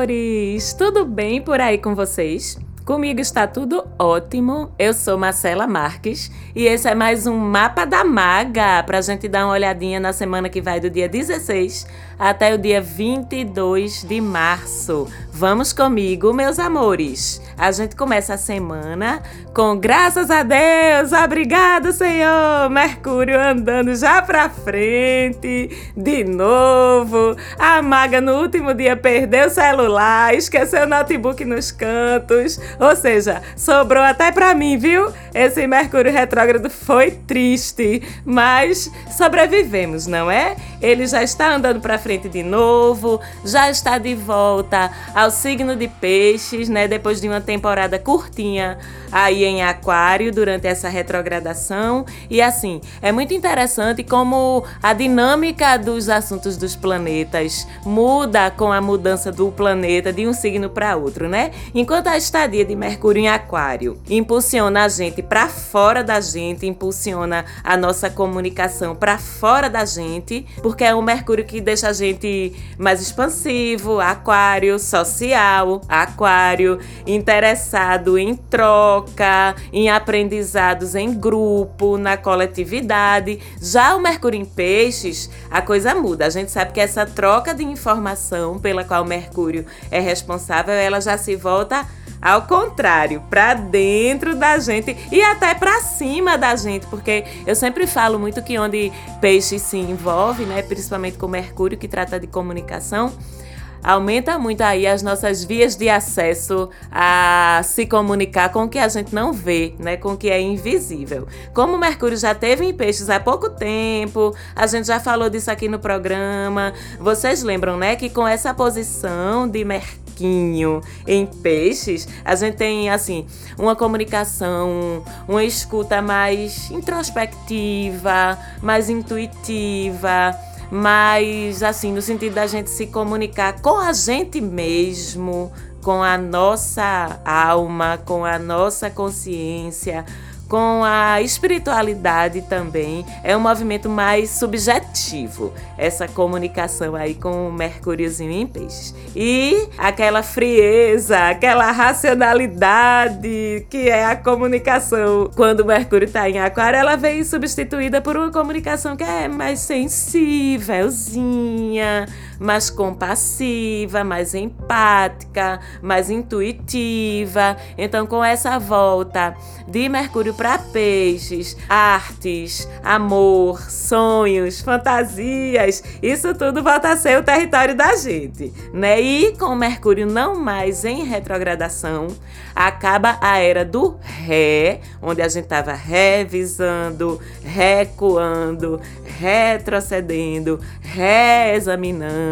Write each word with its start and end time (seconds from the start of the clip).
Amores! 0.00 0.72
Tudo 0.72 1.04
bem 1.04 1.42
por 1.42 1.60
aí 1.60 1.76
com 1.76 1.94
vocês? 1.94 2.58
Comigo 2.86 3.20
está 3.20 3.46
tudo 3.46 3.86
ótimo. 3.98 4.72
Eu 4.78 4.94
sou 4.94 5.18
Marcela 5.18 5.66
Marques 5.66 6.30
e 6.56 6.64
esse 6.64 6.88
é 6.88 6.94
mais 6.94 7.26
um 7.26 7.36
Mapa 7.36 7.84
da 7.84 8.02
Maga 8.02 8.82
para 8.82 8.96
a 8.96 9.02
gente 9.02 9.28
dar 9.28 9.44
uma 9.44 9.52
olhadinha 9.52 10.00
na 10.00 10.14
semana 10.14 10.48
que 10.48 10.62
vai 10.62 10.80
do 10.80 10.88
dia 10.88 11.06
16 11.06 11.86
até 12.18 12.54
o 12.54 12.58
dia 12.58 12.80
22 12.80 14.04
de 14.04 14.22
março. 14.22 15.06
Vamos 15.32 15.72
comigo, 15.72 16.34
meus 16.34 16.58
amores. 16.58 17.40
A 17.56 17.70
gente 17.70 17.94
começa 17.96 18.34
a 18.34 18.38
semana 18.38 19.22
com 19.54 19.78
graças 19.78 20.30
a 20.30 20.42
Deus, 20.42 21.12
obrigado, 21.12 21.92
Senhor. 21.92 22.68
Mercúrio 22.68 23.40
andando 23.40 23.94
já 23.94 24.20
para 24.20 24.50
frente 24.50 25.70
de 25.96 26.24
novo. 26.24 27.36
A 27.58 27.80
maga 27.80 28.20
no 28.20 28.40
último 28.40 28.74
dia 28.74 28.96
perdeu 28.96 29.46
o 29.46 29.50
celular, 29.50 30.34
esqueceu 30.34 30.82
o 30.82 30.86
notebook 30.86 31.44
nos 31.44 31.70
cantos. 31.70 32.60
Ou 32.78 32.94
seja, 32.96 33.40
sobrou 33.56 34.02
até 34.02 34.32
para 34.32 34.54
mim, 34.54 34.76
viu? 34.76 35.12
Esse 35.32 35.66
Mercúrio 35.66 36.12
retrógrado 36.12 36.68
foi 36.68 37.12
triste, 37.12 38.02
mas 38.24 38.90
sobrevivemos, 39.16 40.06
não 40.06 40.30
é? 40.30 40.56
Ele 40.80 41.06
já 41.06 41.22
está 41.22 41.54
andando 41.54 41.80
para 41.80 41.98
frente 41.98 42.28
de 42.28 42.42
novo, 42.42 43.20
já 43.44 43.70
está 43.70 43.98
de 43.98 44.14
volta 44.14 44.90
ao 45.14 45.30
signo 45.30 45.76
de 45.76 45.88
Peixes, 45.88 46.68
né? 46.68 46.88
Depois 46.88 47.20
de 47.20 47.28
uma 47.28 47.40
temporada 47.40 47.98
curtinha 47.98 48.78
aí 49.12 49.44
em 49.44 49.62
Aquário 49.62 50.32
durante 50.32 50.66
essa 50.66 50.88
retrogradação. 50.88 52.04
E 52.28 52.40
assim, 52.40 52.80
é 53.02 53.12
muito 53.12 53.34
interessante 53.34 54.02
como 54.02 54.64
a 54.82 54.92
dinâmica 54.92 55.76
dos 55.76 56.08
assuntos 56.08 56.56
dos 56.56 56.76
planetas 56.76 57.66
muda 57.84 58.50
com 58.50 58.72
a 58.72 58.80
mudança 58.80 59.32
do 59.32 59.50
planeta 59.50 60.12
de 60.12 60.26
um 60.26 60.32
signo 60.32 60.70
para 60.70 60.96
outro, 60.96 61.28
né? 61.28 61.50
Enquanto 61.74 62.06
a 62.08 62.16
estadia 62.16 62.64
de 62.64 62.74
Mercúrio 62.74 63.22
em 63.22 63.28
Aquário 63.28 63.98
impulsiona 64.08 64.84
a 64.84 64.88
gente 64.88 65.22
para 65.22 65.48
fora 65.48 66.02
da 66.02 66.20
gente, 66.20 66.66
impulsiona 66.66 67.44
a 67.62 67.76
nossa 67.76 68.08
comunicação 68.08 68.94
para 68.94 69.18
fora 69.18 69.68
da 69.68 69.84
gente, 69.84 70.46
porque 70.70 70.84
é 70.84 70.94
um 70.94 71.02
Mercúrio 71.02 71.44
que 71.44 71.60
deixa 71.60 71.88
a 71.88 71.92
gente 71.92 72.52
mais 72.78 73.02
expansivo, 73.02 73.98
Aquário, 73.98 74.78
social, 74.78 75.80
Aquário, 75.88 76.78
interessado 77.04 78.16
em 78.16 78.36
troca 78.36 79.56
em 79.72 79.90
aprendizados 79.90 80.94
em 80.94 81.12
grupo, 81.12 81.98
na 81.98 82.16
coletividade. 82.16 83.40
Já 83.60 83.96
o 83.96 84.00
Mercúrio 84.00 84.40
em 84.40 84.44
Peixes, 84.44 85.28
a 85.50 85.60
coisa 85.60 85.92
muda. 85.92 86.26
A 86.26 86.30
gente 86.30 86.52
sabe 86.52 86.72
que 86.72 86.78
essa 86.78 87.04
troca 87.04 87.52
de 87.52 87.64
informação 87.64 88.56
pela 88.56 88.84
qual 88.84 89.02
o 89.02 89.08
Mercúrio 89.08 89.66
é 89.90 89.98
responsável, 89.98 90.72
ela 90.72 91.00
já 91.00 91.18
se 91.18 91.34
volta 91.34 91.84
ao 92.20 92.42
contrário, 92.42 93.22
para 93.30 93.54
dentro 93.54 94.34
da 94.36 94.58
gente 94.58 94.96
e 95.10 95.22
até 95.22 95.54
para 95.54 95.80
cima 95.80 96.36
da 96.36 96.54
gente, 96.54 96.86
porque 96.86 97.24
eu 97.46 97.54
sempre 97.54 97.86
falo 97.86 98.18
muito 98.18 98.42
que 98.42 98.58
onde 98.58 98.92
peixe 99.20 99.58
se 99.58 99.78
envolve, 99.78 100.44
né, 100.44 100.62
principalmente 100.62 101.16
com 101.16 101.26
Mercúrio 101.26 101.78
que 101.78 101.88
trata 101.88 102.20
de 102.20 102.26
comunicação, 102.26 103.12
aumenta 103.82 104.38
muito 104.38 104.60
aí 104.60 104.86
as 104.86 105.02
nossas 105.02 105.42
vias 105.42 105.74
de 105.74 105.88
acesso 105.88 106.68
a 106.90 107.62
se 107.64 107.86
comunicar 107.86 108.50
com 108.50 108.64
o 108.64 108.68
que 108.68 108.78
a 108.78 108.88
gente 108.88 109.14
não 109.14 109.32
vê, 109.32 109.74
né, 109.78 109.96
com 109.96 110.12
o 110.12 110.16
que 110.16 110.28
é 110.28 110.40
invisível. 110.40 111.26
Como 111.54 111.78
Mercúrio 111.78 112.18
já 112.18 112.34
teve 112.34 112.64
em 112.64 112.74
peixes 112.74 113.08
há 113.08 113.18
pouco 113.18 113.48
tempo, 113.48 114.34
a 114.54 114.66
gente 114.66 114.86
já 114.86 115.00
falou 115.00 115.30
disso 115.30 115.50
aqui 115.50 115.68
no 115.68 115.78
programa. 115.78 116.74
Vocês 116.98 117.42
lembram, 117.42 117.78
né, 117.78 117.96
que 117.96 118.10
com 118.10 118.26
essa 118.28 118.52
posição 118.52 119.48
de 119.48 119.64
Mercúrio 119.64 120.09
em 120.26 121.26
peixes, 121.26 122.06
a 122.24 122.34
gente 122.34 122.56
tem 122.56 122.90
assim 122.90 123.26
uma 123.58 123.74
comunicação, 123.74 125.02
uma 125.28 125.44
escuta 125.44 126.02
mais 126.02 126.70
introspectiva, 126.70 128.38
mais 128.62 128.88
intuitiva 128.88 130.36
mas 130.70 131.64
assim, 131.64 131.92
no 131.92 132.00
sentido 132.00 132.34
da 132.34 132.46
gente 132.46 132.70
se 132.70 132.86
comunicar 132.86 133.60
com 133.60 133.76
a 133.76 133.92
gente 133.92 134.40
mesmo, 134.40 135.50
com 135.82 136.02
a 136.02 136.16
nossa 136.16 137.20
alma, 137.24 137.98
com 137.98 138.24
a 138.24 138.38
nossa 138.38 138.88
consciência, 138.88 140.04
com 140.50 140.82
a 140.84 141.22
espiritualidade 141.22 142.42
também. 142.42 143.06
É 143.22 143.34
um 143.36 143.40
movimento 143.40 143.88
mais 143.88 144.30
subjetivo, 144.30 145.54
essa 145.78 146.08
comunicação 146.08 146.96
aí 146.96 147.14
com 147.14 147.48
o 147.48 147.52
Mercúriozinho 147.52 148.32
em 148.32 148.44
peixes. 148.46 148.92
E 149.14 149.68
aquela 149.78 150.24
frieza, 150.24 151.28
aquela 151.28 151.70
racionalidade 151.70 153.64
que 153.70 153.88
é 153.88 154.04
a 154.04 154.16
comunicação. 154.16 155.30
Quando 155.36 155.60
o 155.60 155.64
Mercúrio 155.64 156.06
está 156.06 156.28
em 156.28 156.40
Aquário, 156.40 156.80
ela 156.80 156.96
vem 156.96 157.22
substituída 157.22 158.00
por 158.00 158.16
uma 158.16 158.32
comunicação 158.32 158.96
que 158.96 159.04
é 159.04 159.28
mais 159.28 159.60
sensívelzinha 159.60 162.08
mais 162.40 162.70
compassiva, 162.70 164.02
mais 164.02 164.34
empática, 164.34 165.60
mais 165.82 166.08
intuitiva. 166.08 167.56
Então, 167.76 168.06
com 168.06 168.24
essa 168.24 168.58
volta 168.58 169.36
de 169.68 169.88
Mercúrio 169.88 170.32
para 170.32 170.58
Peixes, 170.58 171.56
artes, 171.68 172.66
amor, 172.82 173.70
sonhos, 173.70 174.60
fantasias, 174.60 175.84
isso 176.02 176.34
tudo 176.34 176.62
volta 176.62 176.88
a 176.88 176.96
ser 176.96 177.18
o 177.18 177.22
território 177.22 177.74
da 177.76 177.94
gente, 177.94 178.52
né? 178.72 178.98
E 178.98 179.36
com 179.36 179.54
Mercúrio 179.54 180.06
não 180.06 180.34
mais 180.34 180.84
em 180.84 181.04
retrogradação, 181.04 182.06
acaba 182.54 183.18
a 183.20 183.38
era 183.38 183.64
do 183.64 183.98
ré, 184.00 184.80
onde 185.02 185.20
a 185.20 185.28
gente 185.28 185.44
estava 185.44 185.72
revisando, 185.72 187.20
recuando, 187.44 188.80
retrocedendo, 189.04 190.58
reexaminando, 190.80 192.29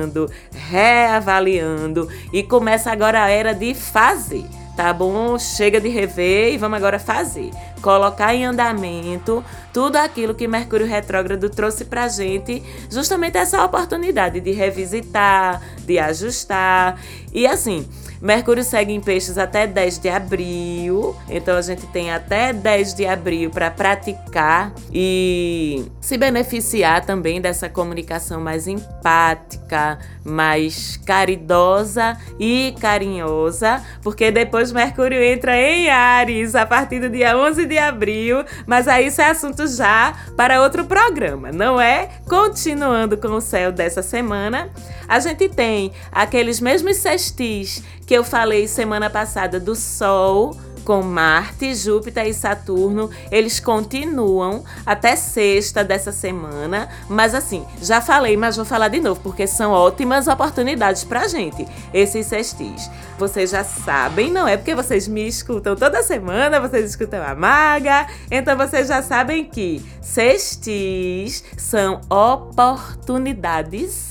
reavaliando 0.53 2.09
e 2.33 2.43
começa 2.43 2.91
agora 2.91 3.25
a 3.25 3.29
era 3.29 3.53
de 3.53 3.75
fazer. 3.75 4.45
Tá 4.77 4.93
bom? 4.93 5.37
Chega 5.41 5.81
de 5.81 5.89
rever 5.89 6.55
e 6.55 6.57
vamos 6.57 6.77
agora 6.77 7.01
fazer. 7.01 7.51
Colocar 7.83 8.33
em 8.33 8.45
andamento 8.45 9.45
tudo 9.73 9.97
aquilo 9.97 10.37
que 10.37 10.47
Mercúrio 10.47 10.87
retrógrado 10.87 11.51
trouxe 11.51 11.85
pra 11.85 12.07
gente, 12.07 12.63
justamente 12.89 13.37
essa 13.37 13.65
oportunidade 13.65 14.41
de 14.41 14.53
revisitar, 14.53 15.61
de 15.85 15.99
ajustar. 15.99 16.97
E 17.33 17.45
assim, 17.45 17.89
Mercúrio 18.21 18.65
segue 18.65 18.93
em 18.93 19.01
peixes 19.01 19.39
até 19.39 19.67
10 19.67 19.99
de 19.99 20.09
abril, 20.09 21.15
então 21.29 21.57
a 21.57 21.63
gente 21.63 21.87
tem 21.87 22.11
até 22.11 22.53
10 22.53 22.95
de 22.95 23.07
abril 23.07 23.51
para 23.51 23.71
praticar 23.71 24.73
e 24.93 25.85
se 26.01 26.19
beneficiar 26.19 27.05
também 27.05 27.41
dessa 27.41 27.69
comunicação 27.69 28.41
mais 28.41 28.67
empática, 28.67 29.99
mais 30.29 30.97
caridosa 30.99 32.17
e 32.39 32.75
carinhosa, 32.81 33.83
porque 34.03 34.31
depois 34.31 34.71
Mercúrio 34.71 35.23
entra 35.23 35.57
em 35.57 35.89
Ares 35.89 36.55
a 36.55 36.67
partir 36.67 37.01
do 37.01 37.09
dia 37.09 37.37
11 37.37 37.67
de 37.67 37.79
abril, 37.79 38.45
mas 38.67 38.87
aí 38.87 39.07
isso 39.07 39.21
é 39.21 39.31
assunto 39.31 39.67
já 39.67 40.15
para 40.37 40.63
outro 40.63 40.85
programa, 40.85 41.51
não 41.51 41.81
é? 41.81 42.09
Continuando 42.29 43.17
com 43.17 43.29
o 43.29 43.41
céu 43.41 43.73
dessa 43.73 44.03
semana, 44.03 44.71
a 45.09 45.19
gente 45.19 45.49
tem 45.49 45.93
aqueles 46.13 46.61
mesmos 46.61 46.97
sextis 46.97 47.83
que 48.07 48.15
eu 48.15 48.23
falei 48.23 48.69
semana 48.69 49.11
passada 49.11 49.59
do 49.59 49.75
Sol 49.75 50.57
com 50.79 51.03
Marte, 51.03 51.75
Júpiter 51.75 52.27
e 52.27 52.35
Saturno, 52.35 53.11
eles 53.31 53.61
continuam 53.61 54.65
até 54.85 55.15
sexta 55.17 55.85
dessa 55.85 56.13
semana. 56.13 56.89
Mas 57.09 57.35
assim, 57.35 57.65
já 57.83 58.01
falei, 58.01 58.37
mas 58.37 58.57
vou 58.57 58.65
falar 58.65 58.89
de 58.89 59.01
novo, 59.01 59.21
porque 59.21 59.47
são 59.47 59.73
ótimas 59.73 60.27
oportunidades 60.29 61.05
pra 61.05 61.29
gente, 61.29 61.67
esses 61.93 62.27
sextis. 62.27 62.91
Vocês 63.19 63.51
já 63.51 63.65
sabem, 63.65 64.31
não 64.31 64.49
é 64.49 64.57
porque 64.57 64.75
vocês 64.75 65.07
me 65.09 65.27
escutam 65.27 65.77
toda 65.77 66.03
semana, 66.03 66.61
vocês 66.61 66.89
escutam 66.91 67.23
a 67.23 67.35
Maga, 67.35 68.07
então 68.31 68.57
vocês 68.57 68.89
já 68.89 69.03
sabem 69.03 69.45
que 69.45 69.85
sextis 70.01 71.45
são 71.57 72.01
oportunidades 72.11 74.08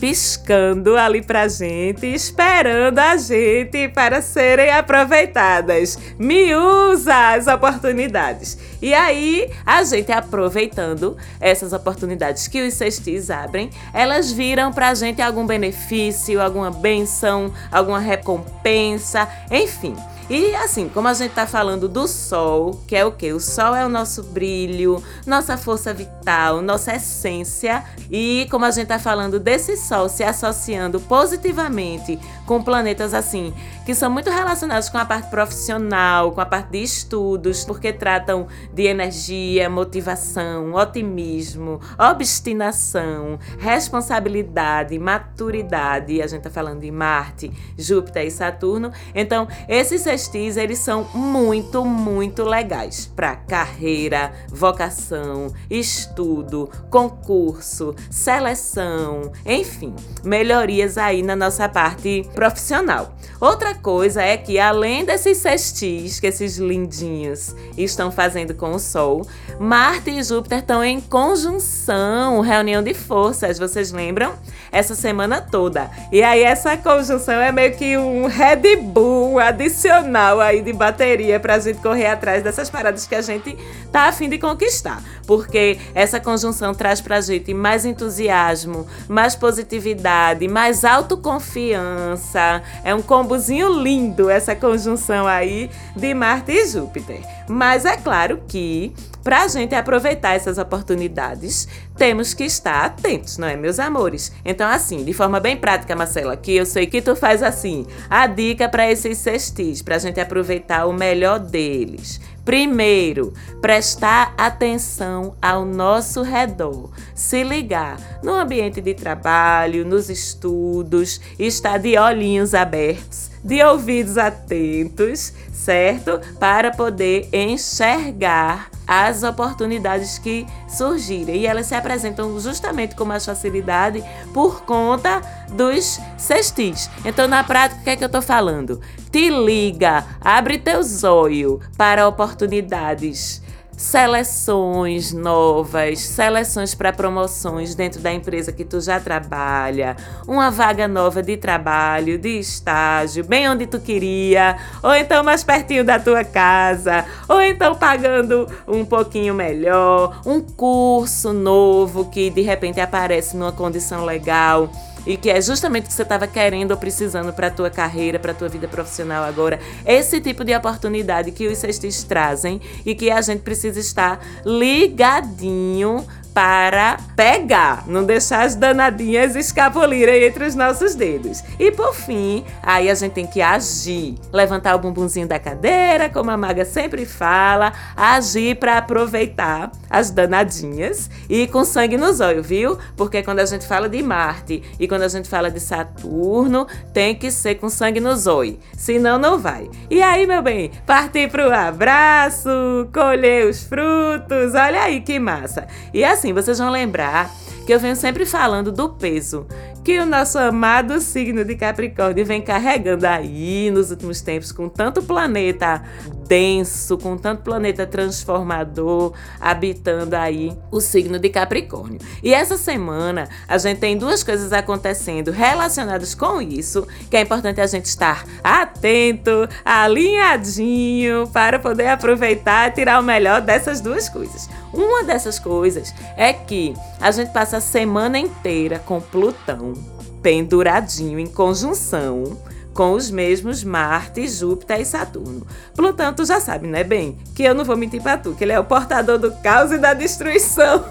piscando 0.00 0.96
ali 0.96 1.22
pra 1.22 1.48
gente, 1.48 2.06
esperando 2.06 2.98
a 2.98 3.16
gente 3.16 3.88
para 3.88 4.22
serem 4.22 4.70
aproveitadas. 4.70 5.98
Me 6.18 6.54
usa 6.54 7.34
as 7.34 7.46
oportunidades. 7.46 8.58
E 8.80 8.94
aí, 8.94 9.50
a 9.66 9.82
gente 9.82 10.12
aproveitando 10.12 11.16
essas 11.40 11.72
oportunidades 11.72 12.46
que 12.48 12.66
os 12.66 12.74
cestis 12.74 13.30
abrem, 13.30 13.70
elas 13.92 14.30
viram 14.30 14.72
pra 14.72 14.94
gente 14.94 15.20
algum 15.20 15.46
benefício, 15.46 16.40
alguma 16.40 16.70
benção, 16.70 17.52
alguma 17.70 17.98
recompensa, 17.98 19.28
enfim. 19.50 19.96
E 20.30 20.54
assim, 20.56 20.90
como 20.90 21.08
a 21.08 21.14
gente 21.14 21.32
tá 21.32 21.46
falando 21.46 21.88
do 21.88 22.06
sol, 22.06 22.82
que 22.86 22.94
é 22.94 23.02
o 23.02 23.12
que? 23.12 23.32
O 23.32 23.40
sol 23.40 23.74
é 23.74 23.86
o 23.86 23.88
nosso 23.88 24.22
brilho, 24.22 25.02
nossa 25.26 25.56
força 25.56 25.94
vital, 25.94 26.60
nossa 26.60 26.94
essência. 26.94 27.82
E 28.10 28.46
como 28.50 28.66
a 28.66 28.70
gente 28.70 28.88
tá 28.88 28.98
falando 28.98 29.40
desse 29.40 29.74
sol 29.78 30.06
se 30.06 30.22
associando 30.22 31.00
positivamente 31.00 32.18
com 32.44 32.62
planetas 32.62 33.14
assim, 33.14 33.54
que 33.86 33.94
são 33.94 34.10
muito 34.10 34.28
relacionados 34.28 34.90
com 34.90 34.98
a 34.98 35.04
parte 35.04 35.30
profissional, 35.30 36.32
com 36.32 36.42
a 36.42 36.46
parte 36.46 36.72
de 36.72 36.82
estudos, 36.82 37.64
porque 37.64 37.90
tratam 37.90 38.46
de 38.72 38.84
energia, 38.84 39.70
motivação, 39.70 40.74
otimismo, 40.74 41.80
obstinação, 41.98 43.38
responsabilidade, 43.58 44.98
maturidade. 44.98 46.20
A 46.20 46.26
gente 46.26 46.42
tá 46.42 46.50
falando 46.50 46.80
de 46.80 46.90
Marte, 46.90 47.50
Júpiter 47.78 48.26
e 48.26 48.30
Saturno. 48.30 48.92
Então, 49.14 49.48
esses 49.66 50.06
sextis, 50.18 50.56
eles 50.56 50.80
são 50.80 51.06
muito, 51.14 51.84
muito 51.84 52.42
legais 52.42 53.10
para 53.14 53.36
carreira, 53.36 54.32
vocação, 54.48 55.52
estudo, 55.70 56.68
concurso, 56.90 57.94
seleção, 58.10 59.30
enfim, 59.46 59.94
melhorias 60.24 60.98
aí 60.98 61.22
na 61.22 61.36
nossa 61.36 61.68
parte 61.68 62.28
profissional. 62.34 63.14
Outra 63.40 63.74
coisa 63.74 64.20
é 64.20 64.36
que 64.36 64.58
além 64.58 65.04
desses 65.04 65.38
sextis, 65.38 66.18
que 66.18 66.26
esses 66.26 66.58
lindinhos 66.58 67.54
estão 67.76 68.10
fazendo 68.10 68.52
com 68.54 68.72
o 68.72 68.78
Sol, 68.80 69.24
Marte 69.60 70.10
e 70.10 70.22
Júpiter 70.22 70.58
estão 70.58 70.82
em 70.82 71.00
conjunção, 71.00 72.40
reunião 72.40 72.82
de 72.82 72.92
forças, 72.92 73.58
vocês 73.58 73.92
lembram? 73.92 74.34
Essa 74.72 74.94
semana 74.94 75.40
toda. 75.40 75.88
E 76.10 76.22
aí 76.22 76.42
essa 76.42 76.76
conjunção 76.76 77.34
é 77.34 77.52
meio 77.52 77.76
que 77.76 77.96
um 77.96 78.26
Red 78.26 78.76
Bull 78.82 79.38
adicional 79.38 80.07
aí 80.16 80.62
de 80.62 80.72
bateria 80.72 81.38
pra 81.38 81.58
gente 81.58 81.80
correr 81.80 82.06
atrás 82.06 82.42
dessas 82.42 82.70
paradas 82.70 83.06
que 83.06 83.14
a 83.14 83.22
gente 83.22 83.56
tá 83.92 84.08
afim 84.08 84.28
de 84.28 84.38
conquistar. 84.38 85.02
Porque 85.26 85.78
essa 85.94 86.18
conjunção 86.18 86.74
traz 86.74 87.00
pra 87.00 87.20
gente 87.20 87.52
mais 87.52 87.84
entusiasmo, 87.84 88.86
mais 89.08 89.34
positividade, 89.34 90.48
mais 90.48 90.84
autoconfiança. 90.84 92.62
É 92.82 92.94
um 92.94 93.02
combozinho 93.02 93.82
lindo 93.82 94.30
essa 94.30 94.54
conjunção 94.54 95.26
aí 95.26 95.70
de 95.94 96.14
Marte 96.14 96.52
e 96.52 96.66
Júpiter. 96.66 97.20
Mas 97.48 97.84
é 97.84 97.96
claro 97.96 98.40
que 98.46 98.94
para 99.28 99.42
a 99.42 99.48
gente 99.48 99.74
aproveitar 99.74 100.36
essas 100.36 100.56
oportunidades, 100.56 101.68
temos 101.98 102.32
que 102.32 102.44
estar 102.44 102.86
atentos, 102.86 103.36
não 103.36 103.46
é, 103.46 103.56
meus 103.56 103.78
amores? 103.78 104.32
Então, 104.42 104.66
assim, 104.66 105.04
de 105.04 105.12
forma 105.12 105.38
bem 105.38 105.54
prática, 105.54 105.94
Marcela, 105.94 106.34
que 106.34 106.56
eu 106.56 106.64
sei 106.64 106.86
que 106.86 107.02
tu 107.02 107.14
faz 107.14 107.42
assim, 107.42 107.86
a 108.08 108.26
dica 108.26 108.70
para 108.70 108.90
esses 108.90 109.18
cestis, 109.18 109.82
para 109.82 109.96
a 109.96 109.98
gente 109.98 110.18
aproveitar 110.18 110.86
o 110.86 110.94
melhor 110.94 111.40
deles. 111.40 112.22
Primeiro, 112.48 113.34
prestar 113.60 114.32
atenção 114.38 115.36
ao 115.42 115.66
nosso 115.66 116.22
redor, 116.22 116.88
se 117.14 117.44
ligar 117.44 118.00
no 118.22 118.32
ambiente 118.32 118.80
de 118.80 118.94
trabalho, 118.94 119.84
nos 119.84 120.08
estudos, 120.08 121.20
estar 121.38 121.76
de 121.76 121.98
olhinhos 121.98 122.54
abertos, 122.54 123.30
de 123.44 123.62
ouvidos 123.62 124.16
atentos, 124.16 125.34
certo? 125.52 126.22
Para 126.40 126.70
poder 126.70 127.28
enxergar 127.34 128.70
as 128.86 129.22
oportunidades 129.22 130.18
que 130.18 130.46
surgirem. 130.66 131.42
E 131.42 131.46
elas 131.46 131.66
se 131.66 131.74
apresentam 131.74 132.40
justamente 132.40 132.96
com 132.96 133.04
mais 133.04 133.26
facilidade 133.26 134.02
por 134.32 134.62
conta 134.62 135.20
dos 135.50 136.00
cestis. 136.16 136.88
Então, 137.04 137.28
na 137.28 137.44
prática, 137.44 137.78
o 137.82 137.84
que 137.84 137.90
é 137.90 137.96
que 137.96 138.04
eu 138.04 138.06
estou 138.06 138.22
falando? 138.22 138.80
Te 139.10 139.30
liga, 139.30 140.04
abre 140.20 140.58
teu 140.58 140.82
zóio 140.82 141.60
para 141.78 142.06
oportunidades 142.06 143.42
seleções 143.78 145.12
novas, 145.12 146.00
seleções 146.00 146.74
para 146.74 146.92
promoções 146.92 147.76
dentro 147.76 148.00
da 148.00 148.12
empresa 148.12 148.52
que 148.52 148.64
tu 148.64 148.80
já 148.80 148.98
trabalha, 148.98 149.96
uma 150.26 150.50
vaga 150.50 150.88
nova 150.88 151.22
de 151.22 151.36
trabalho, 151.36 152.18
de 152.18 152.40
estágio, 152.40 153.24
bem 153.24 153.48
onde 153.48 153.68
tu 153.68 153.78
queria, 153.78 154.56
ou 154.82 154.92
então 154.92 155.22
mais 155.22 155.44
pertinho 155.44 155.84
da 155.84 155.98
tua 155.98 156.24
casa, 156.24 157.04
ou 157.28 157.40
então 157.40 157.76
pagando 157.76 158.48
um 158.66 158.84
pouquinho 158.84 159.32
melhor, 159.32 160.20
um 160.26 160.40
curso 160.40 161.32
novo 161.32 162.06
que 162.10 162.30
de 162.30 162.42
repente 162.42 162.80
aparece 162.80 163.36
numa 163.36 163.52
condição 163.52 164.04
legal 164.04 164.68
e 165.08 165.16
que 165.16 165.30
é 165.30 165.40
justamente 165.40 165.84
o 165.84 165.88
que 165.88 165.94
você 165.94 166.02
estava 166.02 166.26
querendo 166.26 166.72
ou 166.72 166.76
precisando 166.76 167.32
para 167.32 167.46
a 167.46 167.50
tua 167.50 167.70
carreira, 167.70 168.18
para 168.18 168.32
a 168.32 168.34
tua 168.34 168.48
vida 168.48 168.68
profissional 168.68 169.24
agora. 169.24 169.58
Esse 169.86 170.20
tipo 170.20 170.44
de 170.44 170.54
oportunidade 170.54 171.30
que 171.30 171.48
os 171.48 171.56
cestis 171.56 172.02
trazem 172.02 172.60
e 172.84 172.94
que 172.94 173.10
a 173.10 173.22
gente 173.22 173.40
precisa 173.40 173.80
estar 173.80 174.20
ligadinho 174.44 176.06
para 176.38 176.98
pegar, 177.16 177.82
não 177.88 178.04
deixar 178.04 178.44
as 178.44 178.54
danadinhas 178.54 179.34
escapulirem 179.34 180.22
entre 180.22 180.44
os 180.44 180.54
nossos 180.54 180.94
dedos. 180.94 181.42
E 181.58 181.72
por 181.72 181.92
fim, 181.92 182.44
aí 182.62 182.88
a 182.88 182.94
gente 182.94 183.10
tem 183.10 183.26
que 183.26 183.42
agir, 183.42 184.14
levantar 184.32 184.76
o 184.76 184.78
bumbumzinho 184.78 185.26
da 185.26 185.36
cadeira, 185.36 186.08
como 186.08 186.30
a 186.30 186.36
maga 186.36 186.64
sempre 186.64 187.04
fala, 187.04 187.72
agir 187.96 188.54
para 188.54 188.78
aproveitar 188.78 189.72
as 189.90 190.12
danadinhas 190.12 191.10
e 191.28 191.48
com 191.48 191.64
sangue 191.64 191.96
nos 191.96 192.20
olhos, 192.20 192.46
viu? 192.46 192.78
Porque 192.96 193.20
quando 193.20 193.40
a 193.40 193.44
gente 193.44 193.66
fala 193.66 193.88
de 193.88 194.00
Marte 194.00 194.62
e 194.78 194.86
quando 194.86 195.02
a 195.02 195.08
gente 195.08 195.28
fala 195.28 195.50
de 195.50 195.58
Saturno, 195.58 196.68
tem 196.94 197.16
que 197.16 197.32
ser 197.32 197.56
com 197.56 197.68
sangue 197.68 197.98
nos 197.98 198.28
olhos, 198.28 198.58
senão 198.76 199.18
não 199.18 199.40
vai. 199.40 199.68
E 199.90 200.00
aí, 200.00 200.24
meu 200.24 200.40
bem, 200.40 200.70
partir 200.86 201.28
pro 201.28 201.52
abraço, 201.52 202.48
colher 202.94 203.46
os 203.46 203.64
frutos, 203.64 204.54
olha 204.54 204.82
aí 204.82 205.00
que 205.00 205.18
massa. 205.18 205.66
E 205.92 206.04
assim, 206.04 206.27
assim, 206.28 206.32
vocês 206.32 206.58
vão 206.58 206.70
lembrar 206.70 207.30
que 207.66 207.72
eu 207.72 207.80
venho 207.80 207.96
sempre 207.96 208.24
falando 208.26 208.70
do 208.72 208.88
peso 208.88 209.46
que 209.88 209.98
o 209.98 210.04
nosso 210.04 210.38
amado 210.38 211.00
signo 211.00 211.46
de 211.46 211.56
Capricórnio 211.56 212.22
vem 212.26 212.42
carregando 212.42 213.06
aí 213.06 213.70
nos 213.70 213.90
últimos 213.90 214.20
tempos 214.20 214.52
com 214.52 214.68
tanto 214.68 215.02
planeta 215.02 215.82
denso, 216.28 216.98
com 216.98 217.16
tanto 217.16 217.42
planeta 217.42 217.86
transformador 217.86 219.14
habitando 219.40 220.14
aí 220.14 220.54
o 220.70 220.78
signo 220.78 221.18
de 221.18 221.30
Capricórnio. 221.30 221.98
E 222.22 222.34
essa 222.34 222.58
semana 222.58 223.30
a 223.48 223.56
gente 223.56 223.80
tem 223.80 223.96
duas 223.96 224.22
coisas 224.22 224.52
acontecendo 224.52 225.30
relacionadas 225.30 226.14
com 226.14 226.42
isso, 226.42 226.86
que 227.10 227.16
é 227.16 227.22
importante 227.22 227.58
a 227.58 227.66
gente 227.66 227.86
estar 227.86 228.26
atento, 228.44 229.48
alinhadinho 229.64 231.26
para 231.28 231.58
poder 231.58 231.88
aproveitar 231.88 232.68
e 232.68 232.72
tirar 232.72 233.00
o 233.00 233.02
melhor 233.02 233.40
dessas 233.40 233.80
duas 233.80 234.06
coisas. 234.06 234.50
Uma 234.70 235.02
dessas 235.02 235.38
coisas 235.38 235.94
é 236.14 236.30
que 236.30 236.74
a 237.00 237.10
gente 237.10 237.32
passa 237.32 237.56
a 237.56 237.60
semana 237.60 238.18
inteira 238.18 238.78
com 238.80 239.00
Plutão 239.00 239.77
penduradinho 240.22 241.18
em 241.18 241.26
conjunção 241.26 242.38
com 242.74 242.92
os 242.92 243.10
mesmos 243.10 243.64
Marte, 243.64 244.28
Júpiter 244.28 244.80
e 244.80 244.84
Saturno. 244.84 245.44
Plutão, 245.74 246.14
tu 246.14 246.24
já 246.24 246.40
sabe, 246.40 246.68
né, 246.68 246.84
bem? 246.84 247.18
Que 247.34 247.42
eu 247.42 247.54
não 247.54 247.64
vou 247.64 247.76
mentir 247.76 248.00
pra 248.00 248.16
tu, 248.16 248.34
que 248.34 248.44
ele 248.44 248.52
é 248.52 248.60
o 248.60 248.64
portador 248.64 249.18
do 249.18 249.32
caos 249.42 249.72
e 249.72 249.78
da 249.78 249.94
destruição. 249.94 250.84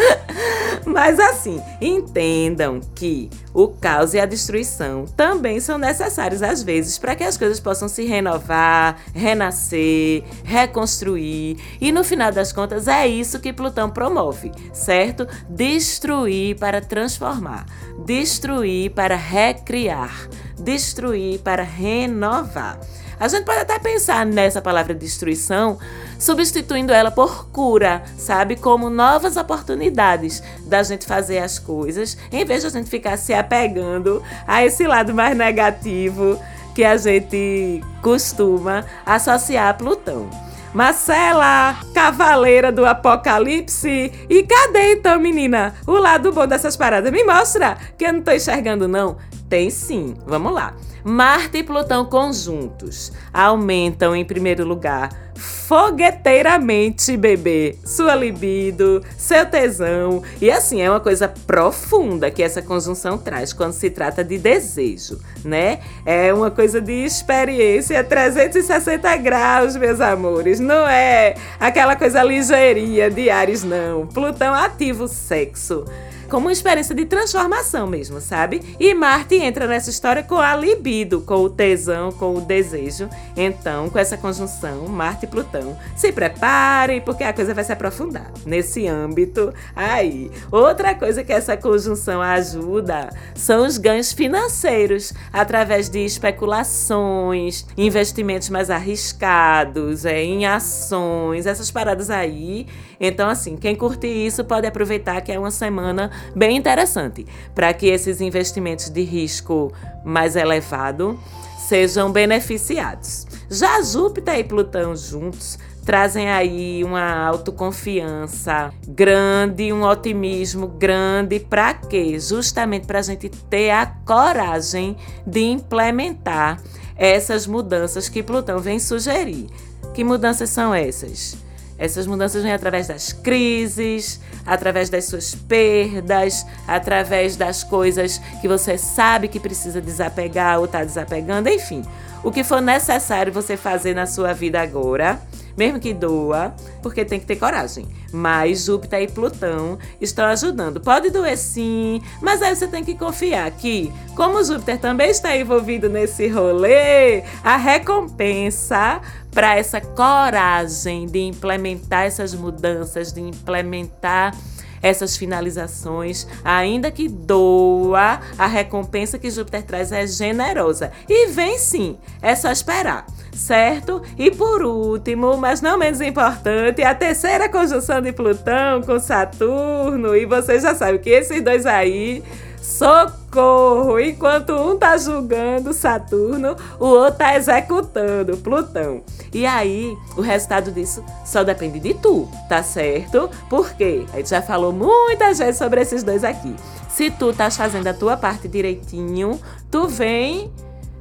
Mas 0.86 1.18
assim, 1.18 1.62
entendam 1.80 2.80
que 2.94 3.30
o 3.52 3.68
caos 3.68 4.14
e 4.14 4.20
a 4.20 4.26
destruição 4.26 5.04
também 5.04 5.60
são 5.60 5.78
necessários 5.78 6.42
às 6.42 6.62
vezes 6.62 6.98
para 6.98 7.14
que 7.14 7.24
as 7.24 7.36
coisas 7.36 7.60
possam 7.60 7.88
se 7.88 8.04
renovar, 8.04 8.96
renascer, 9.14 10.24
reconstruir. 10.44 11.56
E 11.80 11.92
no 11.92 12.02
final 12.02 12.32
das 12.32 12.52
contas 12.52 12.88
é 12.88 13.06
isso 13.06 13.40
que 13.40 13.52
Plutão 13.52 13.90
promove, 13.90 14.52
certo? 14.72 15.26
Destruir 15.48 16.56
para 16.56 16.80
transformar, 16.80 17.66
destruir 18.04 18.90
para 18.90 19.16
recriar, 19.16 20.28
destruir 20.58 21.40
para 21.40 21.62
renovar. 21.62 22.78
A 23.20 23.28
gente 23.28 23.44
pode 23.44 23.60
até 23.60 23.78
pensar 23.78 24.24
nessa 24.24 24.62
palavra 24.62 24.94
destruição, 24.94 25.78
substituindo 26.20 26.92
ela 26.92 27.10
por 27.10 27.48
cura, 27.48 28.04
sabe? 28.16 28.54
Como 28.54 28.88
novas 28.88 29.36
oportunidades 29.36 30.40
da 30.66 30.82
gente 30.82 31.06
fazer 31.06 31.38
as 31.38 31.58
coisas, 31.58 32.16
em 32.30 32.44
vez 32.44 32.60
de 32.60 32.68
a 32.68 32.70
gente 32.70 32.88
ficar 32.88 33.16
se 33.16 33.34
apegando 33.34 34.22
a 34.46 34.64
esse 34.64 34.86
lado 34.86 35.12
mais 35.12 35.36
negativo 35.36 36.38
que 36.74 36.84
a 36.84 36.96
gente 36.96 37.82
costuma 38.02 38.84
associar 39.04 39.70
a 39.70 39.74
Plutão. 39.74 40.30
Marcela, 40.72 41.76
cavaleira 41.92 42.70
do 42.70 42.86
apocalipse. 42.86 44.12
E 44.28 44.42
cadê 44.44 44.92
então, 44.92 45.18
menina? 45.18 45.74
O 45.84 45.94
lado 45.94 46.30
bom 46.30 46.46
dessas 46.46 46.76
paradas? 46.76 47.10
Me 47.10 47.24
mostra, 47.24 47.76
que 47.98 48.04
eu 48.04 48.12
não 48.12 48.22
tô 48.22 48.30
enxergando 48.30 48.86
não. 48.86 49.16
Tem 49.48 49.68
sim. 49.68 50.14
Vamos 50.26 50.52
lá. 50.52 50.74
Marte 51.04 51.58
e 51.58 51.62
Plutão 51.62 52.04
conjuntos 52.04 53.12
aumentam, 53.32 54.14
em 54.14 54.24
primeiro 54.24 54.66
lugar, 54.66 55.10
fogueteiramente, 55.34 57.16
bebê, 57.16 57.76
sua 57.84 58.14
libido, 58.14 59.02
seu 59.16 59.46
tesão. 59.46 60.22
E 60.40 60.50
assim, 60.50 60.80
é 60.80 60.90
uma 60.90 61.00
coisa 61.00 61.28
profunda 61.28 62.30
que 62.30 62.42
essa 62.42 62.60
conjunção 62.60 63.16
traz 63.16 63.52
quando 63.52 63.72
se 63.72 63.88
trata 63.88 64.22
de 64.22 64.36
desejo, 64.36 65.18
né? 65.44 65.80
É 66.04 66.34
uma 66.34 66.50
coisa 66.50 66.80
de 66.80 66.92
experiência 66.92 68.02
360 68.04 69.16
graus, 69.16 69.76
meus 69.76 70.00
amores. 70.00 70.60
Não 70.60 70.86
é 70.86 71.34
aquela 71.58 71.96
coisa 71.96 72.22
ligeirinha 72.22 73.10
de 73.10 73.30
Ares, 73.30 73.62
não. 73.62 74.06
Plutão 74.06 74.52
ativa 74.52 75.04
o 75.04 75.08
sexo 75.08 75.84
como 76.30 76.46
uma 76.46 76.52
experiência 76.52 76.94
de 76.94 77.04
transformação 77.04 77.86
mesmo, 77.86 78.20
sabe? 78.20 78.62
E 78.78 78.94
Marte 78.94 79.34
entra 79.34 79.66
nessa 79.66 79.90
história 79.90 80.22
com 80.22 80.38
a 80.38 80.54
libido, 80.54 81.20
com 81.20 81.42
o 81.42 81.50
tesão, 81.50 82.12
com 82.12 82.36
o 82.36 82.40
desejo. 82.40 83.10
Então, 83.36 83.90
com 83.90 83.98
essa 83.98 84.16
conjunção, 84.16 84.86
Marte 84.86 85.26
e 85.26 85.28
Plutão, 85.28 85.76
se 85.96 86.12
preparem, 86.12 87.00
porque 87.00 87.24
a 87.24 87.32
coisa 87.32 87.52
vai 87.52 87.64
se 87.64 87.72
aprofundar 87.72 88.30
nesse 88.46 88.86
âmbito 88.86 89.52
aí. 89.74 90.30
Outra 90.50 90.94
coisa 90.94 91.24
que 91.24 91.32
essa 91.32 91.56
conjunção 91.56 92.22
ajuda 92.22 93.10
são 93.34 93.66
os 93.66 93.76
ganhos 93.76 94.12
financeiros, 94.12 95.12
através 95.32 95.88
de 95.88 96.04
especulações, 96.04 97.66
investimentos 97.76 98.48
mais 98.48 98.70
arriscados, 98.70 100.04
é, 100.04 100.22
em 100.22 100.46
ações, 100.46 101.46
essas 101.46 101.70
paradas 101.70 102.08
aí. 102.08 102.66
Então, 103.00 103.30
assim, 103.30 103.56
quem 103.56 103.74
curte 103.74 104.06
isso 104.06 104.44
pode 104.44 104.66
aproveitar 104.66 105.22
que 105.22 105.32
é 105.32 105.38
uma 105.38 105.50
semana 105.50 106.10
bem 106.36 106.54
interessante 106.56 107.26
para 107.54 107.72
que 107.72 107.86
esses 107.86 108.20
investimentos 108.20 108.90
de 108.90 109.02
risco 109.02 109.72
mais 110.04 110.36
elevado 110.36 111.18
sejam 111.66 112.12
beneficiados. 112.12 113.26
Já 113.48 113.80
Júpiter 113.80 114.38
e 114.38 114.44
Plutão 114.44 114.94
juntos 114.94 115.58
trazem 115.84 116.28
aí 116.28 116.84
uma 116.84 117.26
autoconfiança 117.26 118.70
grande, 118.86 119.72
um 119.72 119.82
otimismo 119.82 120.68
grande. 120.68 121.40
Para 121.40 121.72
quê? 121.72 122.18
Justamente 122.18 122.86
para 122.86 122.98
a 122.98 123.02
gente 123.02 123.28
ter 123.28 123.70
a 123.70 123.86
coragem 123.86 124.94
de 125.26 125.40
implementar 125.40 126.60
essas 126.96 127.46
mudanças 127.46 128.10
que 128.10 128.22
Plutão 128.22 128.58
vem 128.58 128.78
sugerir. 128.78 129.46
Que 129.94 130.04
mudanças 130.04 130.50
são 130.50 130.74
essas? 130.74 131.49
Essas 131.80 132.06
mudanças 132.06 132.42
vêm 132.42 132.52
através 132.52 132.88
das 132.88 133.10
crises, 133.10 134.20
através 134.44 134.90
das 134.90 135.06
suas 135.06 135.34
perdas, 135.34 136.46
através 136.68 137.36
das 137.36 137.64
coisas 137.64 138.20
que 138.42 138.46
você 138.46 138.76
sabe 138.76 139.28
que 139.28 139.40
precisa 139.40 139.80
desapegar 139.80 140.58
ou 140.58 140.66
está 140.66 140.84
desapegando, 140.84 141.48
enfim. 141.48 141.82
O 142.22 142.30
que 142.30 142.44
for 142.44 142.60
necessário 142.60 143.32
você 143.32 143.56
fazer 143.56 143.94
na 143.94 144.04
sua 144.04 144.34
vida 144.34 144.60
agora, 144.60 145.18
mesmo 145.60 145.78
que 145.78 145.92
doa, 145.92 146.54
porque 146.82 147.04
tem 147.04 147.20
que 147.20 147.26
ter 147.26 147.36
coragem. 147.36 147.86
Mas 148.10 148.64
Júpiter 148.64 149.02
e 149.02 149.06
Plutão 149.06 149.78
estão 150.00 150.24
ajudando. 150.24 150.80
Pode 150.80 151.10
doer 151.10 151.36
sim, 151.36 152.00
mas 152.22 152.40
aí 152.40 152.56
você 152.56 152.66
tem 152.66 152.82
que 152.82 152.94
confiar 152.94 153.50
que, 153.50 153.92
como 154.16 154.42
Júpiter 154.42 154.78
também 154.80 155.10
está 155.10 155.36
envolvido 155.36 155.90
nesse 155.90 156.28
rolê, 156.28 157.22
a 157.44 157.58
recompensa 157.58 159.02
para 159.30 159.54
essa 159.56 159.82
coragem 159.82 161.06
de 161.06 161.20
implementar 161.20 162.06
essas 162.06 162.34
mudanças, 162.34 163.12
de 163.12 163.20
implementar 163.20 164.34
essas 164.82 165.16
finalizações, 165.16 166.26
ainda 166.44 166.90
que 166.90 167.08
doa, 167.08 168.20
a 168.38 168.46
recompensa 168.46 169.18
que 169.18 169.30
Júpiter 169.30 169.62
traz 169.62 169.92
é 169.92 170.06
generosa. 170.06 170.92
E 171.08 171.28
vem 171.28 171.58
sim, 171.58 171.98
é 172.22 172.34
só 172.34 172.50
esperar 172.50 173.06
certo? 173.32 174.02
E 174.18 174.30
por 174.30 174.62
último, 174.62 175.36
mas 175.36 175.60
não 175.60 175.78
menos 175.78 176.00
importante, 176.00 176.82
a 176.82 176.94
terceira 176.94 177.48
conjunção 177.48 178.00
de 178.00 178.12
Plutão 178.12 178.82
com 178.82 178.98
Saturno. 178.98 180.14
E 180.14 180.26
você 180.26 180.60
já 180.60 180.74
sabe 180.74 180.98
que 180.98 181.10
esses 181.10 181.42
dois 181.42 181.64
aí 181.64 182.22
Socorro! 182.62 183.98
Enquanto 183.98 184.52
um 184.52 184.76
tá 184.76 184.96
julgando 184.96 185.72
Saturno, 185.72 186.56
o 186.78 186.86
outro 186.86 187.18
tá 187.18 187.36
executando 187.36 188.36
Plutão. 188.38 189.02
E 189.32 189.46
aí, 189.46 189.96
o 190.16 190.20
resultado 190.20 190.70
disso 190.70 191.04
só 191.24 191.42
depende 191.42 191.78
de 191.78 191.94
tu, 191.94 192.28
tá 192.48 192.62
certo? 192.62 193.30
Porque 193.48 194.04
a 194.12 194.16
gente 194.16 194.30
já 194.30 194.42
falou 194.42 194.72
muitas 194.72 195.38
vezes 195.38 195.56
sobre 195.56 195.80
esses 195.80 196.02
dois 196.02 196.24
aqui. 196.24 196.54
Se 196.88 197.10
tu 197.10 197.32
tá 197.32 197.50
fazendo 197.50 197.86
a 197.86 197.94
tua 197.94 198.16
parte 198.16 198.48
direitinho, 198.48 199.40
tu 199.70 199.88
vem 199.88 200.50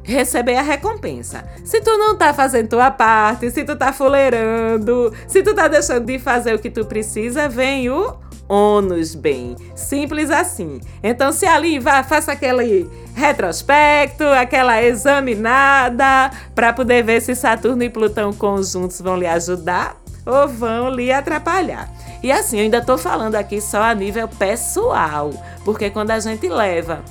receber 0.03 0.55
a 0.55 0.61
recompensa. 0.61 1.43
Se 1.63 1.81
tu 1.81 1.97
não 1.97 2.15
tá 2.15 2.33
fazendo 2.33 2.69
tua 2.69 2.89
parte, 2.89 3.51
se 3.51 3.63
tu 3.63 3.75
tá 3.75 3.93
fuleirando, 3.93 5.13
se 5.27 5.43
tu 5.43 5.53
tá 5.53 5.67
deixando 5.67 6.05
de 6.05 6.17
fazer 6.17 6.55
o 6.55 6.59
que 6.59 6.69
tu 6.69 6.85
precisa, 6.85 7.47
vem 7.47 7.89
o 7.89 8.15
ônus 8.49 9.13
bem. 9.13 9.55
Simples 9.75 10.31
assim. 10.31 10.81
Então, 11.03 11.31
se 11.31 11.45
ali 11.45 11.79
vá, 11.79 12.03
faça 12.03 12.31
aquele 12.31 12.89
retrospecto, 13.15 14.23
aquela 14.23 14.81
examinada, 14.83 16.31
para 16.55 16.73
poder 16.73 17.03
ver 17.03 17.21
se 17.21 17.35
Saturno 17.35 17.83
e 17.83 17.89
Plutão 17.89 18.33
conjuntos 18.33 18.99
vão 18.99 19.15
lhe 19.15 19.27
ajudar 19.27 19.95
ou 20.25 20.47
vão 20.47 20.89
lhe 20.89 21.11
atrapalhar. 21.11 21.89
E 22.21 22.31
assim, 22.31 22.57
eu 22.57 22.63
ainda 22.63 22.79
estou 22.79 22.97
falando 22.97 23.35
aqui 23.35 23.61
só 23.61 23.81
a 23.83 23.95
nível 23.95 24.27
pessoal, 24.27 25.31
porque 25.63 25.89
quando 25.89 26.11
a 26.11 26.19
gente 26.19 26.49
leva 26.49 27.01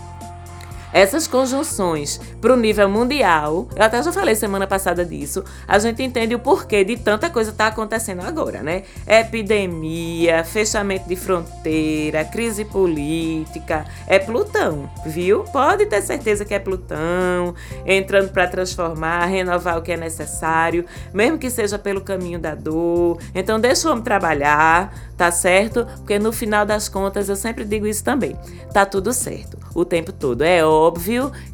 essas 0.92 1.26
conjunções 1.26 2.20
para 2.40 2.52
o 2.52 2.56
nível 2.56 2.88
mundial, 2.88 3.68
eu 3.76 3.82
até 3.82 4.02
já 4.02 4.12
falei 4.12 4.34
semana 4.34 4.66
passada 4.66 5.04
disso, 5.04 5.44
a 5.66 5.78
gente 5.78 6.02
entende 6.02 6.34
o 6.34 6.38
porquê 6.38 6.84
de 6.84 6.96
tanta 6.96 7.28
coisa 7.28 7.52
tá 7.52 7.66
acontecendo 7.66 8.20
agora, 8.20 8.62
né? 8.62 8.84
Epidemia, 9.06 10.44
fechamento 10.44 11.08
de 11.08 11.16
fronteira, 11.16 12.24
crise 12.24 12.64
política, 12.64 13.84
é 14.06 14.18
Plutão, 14.18 14.90
viu? 15.04 15.44
Pode 15.44 15.86
ter 15.86 16.00
certeza 16.02 16.44
que 16.44 16.54
é 16.54 16.58
Plutão 16.58 17.54
entrando 17.84 18.30
para 18.30 18.46
transformar, 18.46 19.26
renovar 19.26 19.78
o 19.78 19.82
que 19.82 19.92
é 19.92 19.96
necessário, 19.96 20.84
mesmo 21.12 21.38
que 21.38 21.50
seja 21.50 21.78
pelo 21.78 22.00
caminho 22.00 22.38
da 22.38 22.54
dor. 22.54 23.18
Então 23.34 23.60
deixa 23.60 23.88
o 23.88 23.92
homem 23.92 24.04
trabalhar, 24.04 24.94
tá 25.16 25.30
certo? 25.30 25.86
Porque 25.98 26.18
no 26.18 26.32
final 26.32 26.64
das 26.64 26.88
contas 26.88 27.28
eu 27.28 27.36
sempre 27.36 27.64
digo 27.64 27.86
isso 27.86 28.02
também. 28.02 28.36
Tá 28.72 28.86
tudo 28.86 29.12
certo 29.12 29.58
o 29.74 29.84
tempo 29.84 30.12
todo. 30.12 30.42
É 30.42 30.64
óbvio 30.64 30.77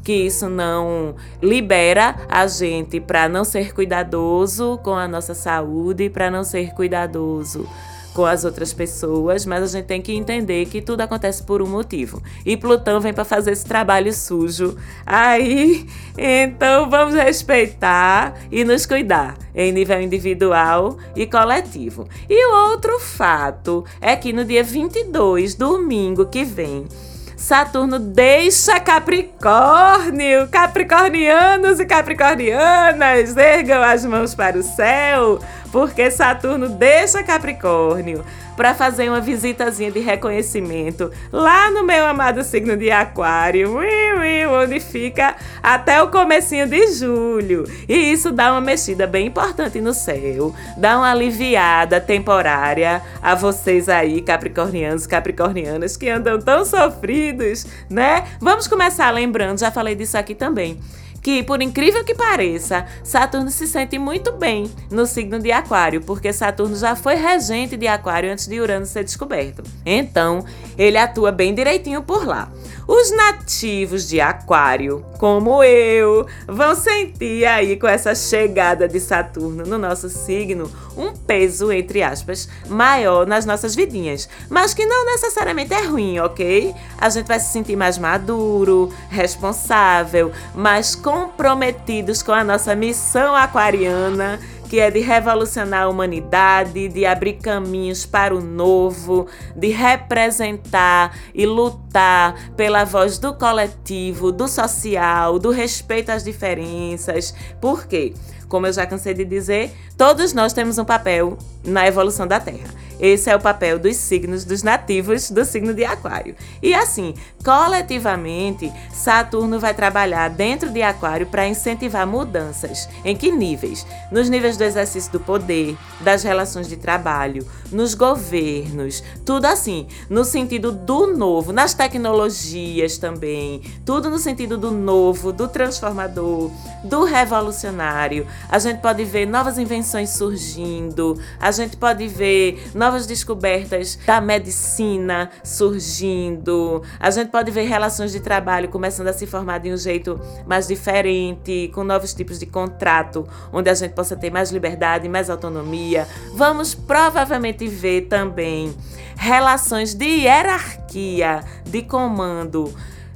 que 0.02 0.12
isso 0.12 0.48
não 0.48 1.14
libera 1.42 2.16
a 2.28 2.46
gente 2.46 3.00
para 3.00 3.28
não 3.28 3.44
ser 3.44 3.74
cuidadoso 3.74 4.78
com 4.82 4.94
a 4.94 5.08
nossa 5.08 5.34
saúde, 5.34 6.10
para 6.10 6.30
não 6.30 6.44
ser 6.44 6.74
cuidadoso 6.74 7.66
com 8.14 8.24
as 8.24 8.44
outras 8.44 8.72
pessoas, 8.72 9.44
mas 9.44 9.62
a 9.64 9.66
gente 9.66 9.86
tem 9.86 10.00
que 10.00 10.14
entender 10.14 10.66
que 10.66 10.80
tudo 10.80 11.00
acontece 11.00 11.42
por 11.42 11.60
um 11.60 11.66
motivo. 11.66 12.22
E 12.46 12.56
Plutão 12.56 13.00
vem 13.00 13.12
para 13.12 13.24
fazer 13.24 13.50
esse 13.50 13.66
trabalho 13.66 14.12
sujo. 14.12 14.76
Aí, 15.04 15.84
então 16.16 16.88
vamos 16.88 17.14
respeitar 17.14 18.34
e 18.50 18.64
nos 18.64 18.86
cuidar 18.86 19.36
em 19.54 19.72
nível 19.72 20.00
individual 20.00 20.96
e 21.16 21.26
coletivo. 21.26 22.08
E 22.30 22.46
o 22.46 22.70
outro 22.70 23.00
fato 23.00 23.84
é 24.00 24.14
que 24.14 24.32
no 24.32 24.44
dia 24.44 24.62
22, 24.62 25.56
domingo 25.56 26.26
que 26.26 26.44
vem, 26.44 26.86
Saturno 27.44 27.98
deixa 27.98 28.80
Capricórnio. 28.80 30.48
Capricornianos 30.48 31.78
e 31.78 31.84
capricornianas, 31.84 33.36
ergam 33.36 33.82
as 33.82 34.02
mãos 34.06 34.34
para 34.34 34.58
o 34.58 34.62
céu, 34.62 35.38
porque 35.70 36.10
Saturno 36.10 36.70
deixa 36.70 37.22
Capricórnio 37.22 38.24
para 38.56 38.74
fazer 38.74 39.08
uma 39.08 39.20
visitazinha 39.20 39.90
de 39.90 40.00
reconhecimento 40.00 41.10
lá 41.32 41.70
no 41.70 41.84
meu 41.84 42.06
amado 42.06 42.42
signo 42.42 42.76
de 42.76 42.90
Aquário, 42.90 43.76
onde 44.62 44.80
fica 44.80 45.36
até 45.62 46.02
o 46.02 46.10
comecinho 46.10 46.66
de 46.66 46.86
julho. 46.92 47.64
E 47.88 47.94
isso 47.94 48.30
dá 48.30 48.52
uma 48.52 48.60
mexida 48.60 49.06
bem 49.06 49.26
importante 49.26 49.80
no 49.80 49.92
céu, 49.92 50.54
dá 50.76 50.98
uma 50.98 51.10
aliviada 51.10 52.00
temporária 52.00 53.02
a 53.22 53.34
vocês 53.34 53.88
aí, 53.88 54.20
capricornianos, 54.20 55.06
capricornianas 55.06 55.96
que 55.96 56.08
andam 56.08 56.38
tão 56.38 56.64
sofridos, 56.64 57.66
né? 57.90 58.24
Vamos 58.40 58.66
começar 58.66 59.10
lembrando, 59.10 59.60
já 59.60 59.70
falei 59.70 59.94
disso 59.94 60.16
aqui 60.16 60.34
também 60.34 60.78
que, 61.24 61.42
por 61.42 61.62
incrível 61.62 62.04
que 62.04 62.14
pareça, 62.14 62.84
Saturno 63.02 63.50
se 63.50 63.66
sente 63.66 63.98
muito 63.98 64.32
bem 64.32 64.70
no 64.90 65.06
signo 65.06 65.40
de 65.40 65.50
Aquário, 65.50 66.02
porque 66.02 66.34
Saturno 66.34 66.76
já 66.76 66.94
foi 66.94 67.14
regente 67.14 67.78
de 67.78 67.88
Aquário 67.88 68.30
antes 68.30 68.46
de 68.46 68.60
Urano 68.60 68.84
ser 68.84 69.04
descoberto. 69.04 69.62
Então, 69.86 70.44
ele 70.76 70.98
atua 70.98 71.32
bem 71.32 71.54
direitinho 71.54 72.02
por 72.02 72.26
lá. 72.26 72.52
Os 72.86 73.10
nativos 73.10 74.06
de 74.06 74.20
Aquário, 74.20 75.04
como 75.18 75.64
eu, 75.64 76.26
vão 76.46 76.74
sentir 76.74 77.46
aí 77.46 77.78
com 77.78 77.86
essa 77.86 78.14
chegada 78.14 78.86
de 78.86 79.00
Saturno 79.00 79.64
no 79.64 79.78
nosso 79.78 80.08
signo 80.10 80.70
um 80.96 81.12
peso, 81.12 81.72
entre 81.72 82.02
aspas, 82.02 82.48
maior 82.68 83.26
nas 83.26 83.46
nossas 83.46 83.74
vidinhas. 83.74 84.28
Mas 84.50 84.74
que 84.74 84.84
não 84.84 85.06
necessariamente 85.06 85.72
é 85.72 85.82
ruim, 85.82 86.18
ok? 86.18 86.74
A 86.98 87.08
gente 87.08 87.26
vai 87.26 87.40
se 87.40 87.52
sentir 87.52 87.74
mais 87.74 87.96
maduro, 87.96 88.92
responsável, 89.08 90.30
mais 90.54 90.94
comprometidos 90.94 92.22
com 92.22 92.32
a 92.32 92.44
nossa 92.44 92.74
missão 92.74 93.34
aquariana 93.34 94.38
que 94.74 94.80
é 94.80 94.90
de 94.90 94.98
revolucionar 94.98 95.84
a 95.84 95.88
humanidade, 95.88 96.88
de 96.88 97.06
abrir 97.06 97.34
caminhos 97.34 98.04
para 98.04 98.34
o 98.34 98.40
novo, 98.40 99.28
de 99.54 99.68
representar 99.68 101.16
e 101.32 101.46
lutar 101.46 102.50
pela 102.56 102.82
voz 102.82 103.16
do 103.16 103.34
coletivo, 103.34 104.32
do 104.32 104.48
social, 104.48 105.38
do 105.38 105.52
respeito 105.52 106.10
às 106.10 106.24
diferenças. 106.24 107.32
Por 107.60 107.86
quê? 107.86 108.14
Como 108.48 108.66
eu 108.66 108.72
já 108.72 108.86
cansei 108.86 109.14
de 109.14 109.24
dizer, 109.24 109.72
todos 109.96 110.32
nós 110.32 110.52
temos 110.52 110.78
um 110.78 110.84
papel 110.84 111.38
na 111.64 111.86
evolução 111.86 112.26
da 112.26 112.38
Terra. 112.38 112.84
Esse 113.00 113.28
é 113.28 113.36
o 113.36 113.40
papel 113.40 113.78
dos 113.78 113.96
signos 113.96 114.44
dos 114.44 114.62
nativos 114.62 115.30
do 115.30 115.44
signo 115.44 115.74
de 115.74 115.84
Aquário. 115.84 116.34
E 116.62 116.72
assim, 116.74 117.14
coletivamente, 117.44 118.72
Saturno 118.92 119.58
vai 119.58 119.74
trabalhar 119.74 120.30
dentro 120.30 120.70
de 120.70 120.80
Aquário 120.80 121.26
para 121.26 121.48
incentivar 121.48 122.06
mudanças. 122.06 122.88
Em 123.04 123.16
que 123.16 123.32
níveis? 123.32 123.84
Nos 124.12 124.30
níveis 124.30 124.56
do 124.56 124.64
exercício 124.64 125.10
do 125.10 125.20
poder, 125.20 125.76
das 126.00 126.22
relações 126.22 126.68
de 126.68 126.76
trabalho, 126.76 127.46
nos 127.72 127.94
governos, 127.94 129.02
tudo 129.24 129.46
assim, 129.46 129.86
no 130.08 130.24
sentido 130.24 130.70
do 130.70 131.16
novo, 131.16 131.52
nas 131.52 131.74
tecnologias 131.74 132.96
também, 132.96 133.62
tudo 133.84 134.08
no 134.08 134.18
sentido 134.18 134.56
do 134.56 134.70
novo, 134.70 135.32
do 135.32 135.48
transformador, 135.48 136.50
do 136.84 137.04
revolucionário. 137.04 138.26
A 138.48 138.58
gente 138.58 138.80
pode 138.80 139.04
ver 139.04 139.26
novas 139.26 139.58
invenções 139.58 140.10
surgindo, 140.10 141.18
a 141.40 141.50
gente 141.50 141.76
pode 141.76 142.06
ver 142.08 142.70
novas 142.74 143.06
descobertas 143.06 143.98
da 144.06 144.20
medicina 144.20 145.30
surgindo. 145.42 146.82
A 146.98 147.10
gente 147.10 147.30
pode 147.30 147.50
ver 147.50 147.66
relações 147.68 148.12
de 148.12 148.20
trabalho 148.20 148.68
começando 148.68 149.08
a 149.08 149.12
se 149.12 149.26
formar 149.26 149.58
de 149.58 149.72
um 149.72 149.76
jeito 149.76 150.20
mais 150.46 150.66
diferente, 150.66 151.70
com 151.74 151.84
novos 151.84 152.14
tipos 152.14 152.38
de 152.38 152.46
contrato, 152.46 153.26
onde 153.52 153.70
a 153.70 153.74
gente 153.74 153.92
possa 153.92 154.16
ter 154.16 154.30
mais 154.30 154.50
liberdade, 154.50 155.08
mais 155.08 155.30
autonomia. 155.30 156.06
Vamos 156.34 156.74
provavelmente 156.74 157.66
ver 157.66 158.02
também 158.02 158.74
relações 159.16 159.94
de 159.94 160.04
hierarquia, 160.04 161.42
de 161.64 161.82
comando 161.82 162.72